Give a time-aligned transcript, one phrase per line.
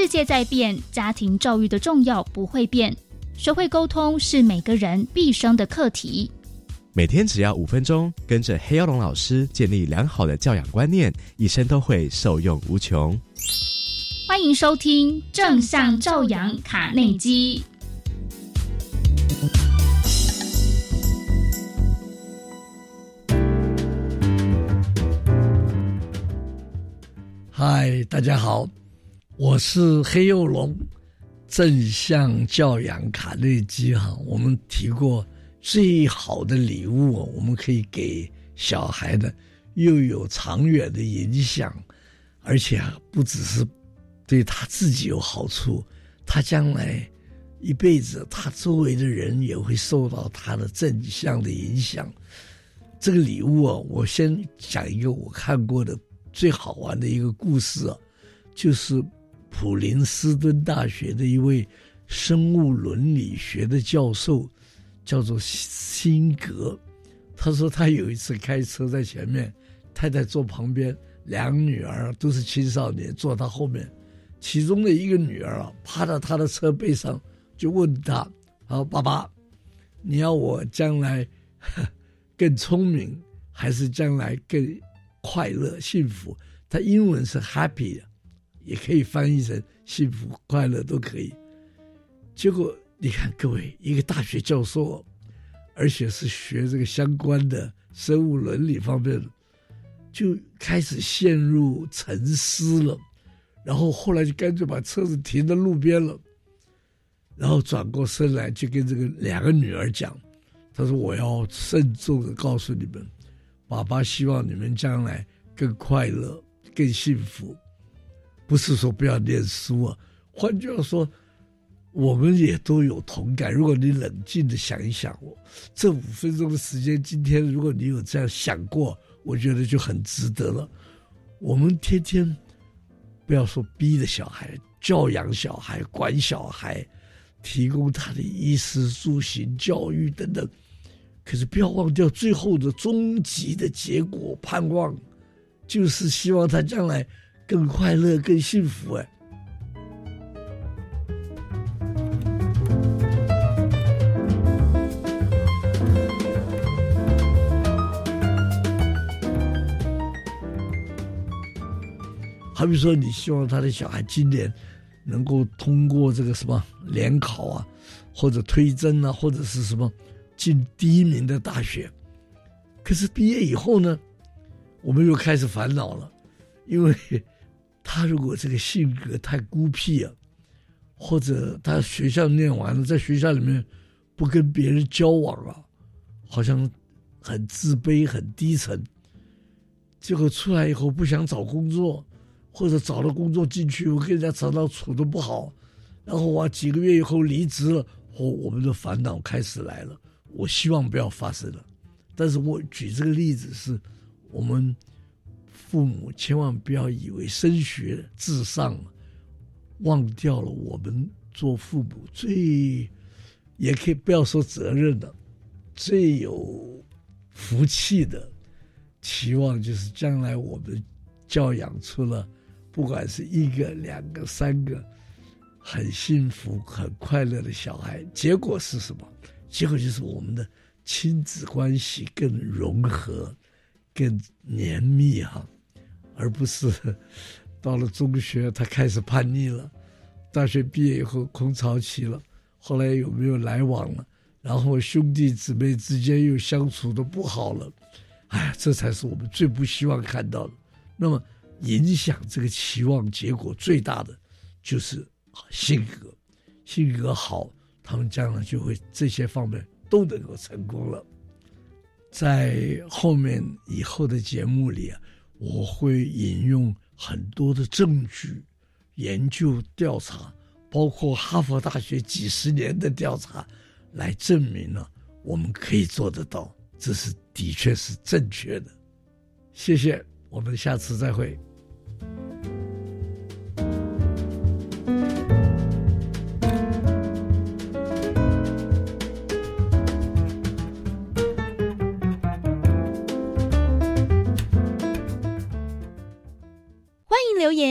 [0.00, 2.96] 世界在变，家庭教育的重要不会变。
[3.36, 6.30] 学会沟通是每个人毕生的课题。
[6.92, 13.20] 每天只要五分钟，跟着黑曜龙老师建立良好的教养观念，一生都会受用无穷。
[14.28, 17.60] 欢迎收听正向教养卡内基。
[27.50, 28.64] 嗨，大家好，
[29.38, 30.76] 我是黑幼龙。
[31.46, 35.24] 正向教养卡内基哈，我们提过
[35.60, 39.32] 最好的礼物，我们可以给小孩的，
[39.74, 41.72] 又有长远的影响，
[42.42, 43.64] 而且啊不只是
[44.26, 45.86] 对他自己有好处，
[46.26, 47.08] 他将来
[47.60, 52.12] 一辈子，他周围的人也会受到他的正向的影响。
[52.98, 55.96] 这个礼物啊，我先讲一个我看过的
[56.32, 57.96] 最好玩的一个故事啊，
[58.52, 59.00] 就是。
[59.50, 61.66] 普林斯顿大学的一位
[62.06, 64.48] 生物伦理学的教授，
[65.04, 66.78] 叫做辛格。
[67.36, 69.52] 他说他有一次开车在前面，
[69.94, 73.90] 太太坐旁边，两个女儿都是青少年坐他后面。
[74.40, 77.20] 其中的一个女儿啊，趴在他的车背上，
[77.56, 78.18] 就问他
[78.68, 79.28] ：“啊，爸爸，
[80.02, 81.26] 你要我将来
[82.36, 84.80] 更聪明，还是将来更
[85.20, 86.36] 快乐幸福？”
[86.70, 88.00] 他英文是 happy。
[88.68, 91.34] 也可以翻译成幸福快乐都可以。
[92.34, 95.02] 结果你看，各位一个大学教授，
[95.74, 99.26] 而且是学这个相关的生物伦理方面的，
[100.12, 102.98] 就开始陷入沉思了。
[103.64, 106.18] 然后后来就干脆把车子停在路边了，
[107.36, 110.14] 然后转过身来就跟这个两个女儿讲
[110.74, 113.06] ：“他说我要慎重的告诉你们，
[113.66, 116.42] 爸爸希望你们将来更快乐、
[116.74, 117.56] 更幸福。”
[118.48, 119.98] 不是说不要念书啊，
[120.32, 121.06] 换句话说，
[121.92, 123.52] 我们也都有同感。
[123.52, 125.36] 如果你冷静的想一想，我
[125.74, 130.66] 这五分钟的时间，今天如果你有这样想过，我觉得就很值得了。
[131.40, 132.34] 我们天天
[133.26, 136.82] 不要说逼着小孩教养小孩、管小孩，
[137.42, 140.48] 提供他的衣食住行、教育等等，
[141.22, 144.96] 可是不要忘掉最后的终极的结果，盼望
[145.66, 147.06] 就是希望他将来。
[147.48, 149.08] 更快乐、更幸福哎！
[162.54, 164.52] 好比说，你希望他的小孩今年
[165.06, 167.66] 能够通过这个什么联考啊，
[168.14, 169.90] 或者推甄啊，或者是什么
[170.36, 171.90] 进第一名的大学。
[172.84, 173.98] 可是毕业以后呢，
[174.82, 176.12] 我们又开始烦恼了，
[176.66, 176.94] 因为。
[177.90, 180.12] 他如果这个性格太孤僻啊，
[180.94, 183.64] 或者他学校念完了，在学校里面
[184.14, 185.56] 不跟别人交往啊，
[186.28, 186.70] 好像
[187.18, 188.84] 很自卑、很低沉，
[190.00, 192.04] 结果出来以后不想找工作，
[192.52, 195.50] 或者找了工作进去，我跟人家常常处的不好，
[196.04, 197.80] 然后我几个月以后离职了，
[198.18, 199.98] 哦，我们的烦恼开始来了。
[200.34, 201.64] 我希望不要发生了，
[202.14, 203.80] 但是我举这个例子是，
[204.30, 204.76] 我们。
[205.58, 208.78] 父母千万不要以为升学至上，
[209.80, 212.88] 忘掉了我们做父母最，
[213.56, 215.14] 也可以不要说责任的，
[215.74, 216.82] 最有
[217.30, 218.30] 福气的
[219.02, 220.82] 期望，就是将来我们
[221.26, 222.26] 教养出了，
[222.72, 224.82] 不管是一个、两个、三个，
[225.58, 228.02] 很幸福、很快乐的小孩。
[228.14, 229.06] 结果是什么？
[229.50, 230.48] 结果就是我们的
[230.84, 233.36] 亲子关系更融合、
[233.98, 235.44] 更黏密哈。
[236.14, 236.72] 而不是
[237.60, 239.68] 到了中学，他开始叛逆了；
[240.32, 242.20] 大学毕业以后空巢期了，
[242.58, 244.06] 后来有没有来往了？
[244.40, 247.72] 然后兄弟姊妹之间又相处的不好了，
[248.28, 250.52] 哎，这才是我们最不希望看到的。
[250.96, 251.22] 那么，
[251.62, 254.16] 影响这个期望结果最大的
[254.62, 255.06] 就是
[255.50, 256.14] 性格，
[256.64, 257.50] 性格好，
[257.82, 261.04] 他们将来就会这些方面都能够成功了。
[262.10, 265.00] 在后面以后的节目里啊。
[265.40, 268.44] 我会引用很多的证据、
[268.96, 270.34] 研究、调查，
[270.68, 273.46] 包括哈佛大学几十年的调查，
[273.92, 274.90] 来证明了
[275.22, 278.66] 我们可以做得到，这是的确是正确的。
[279.52, 281.38] 谢谢，我们下次再会。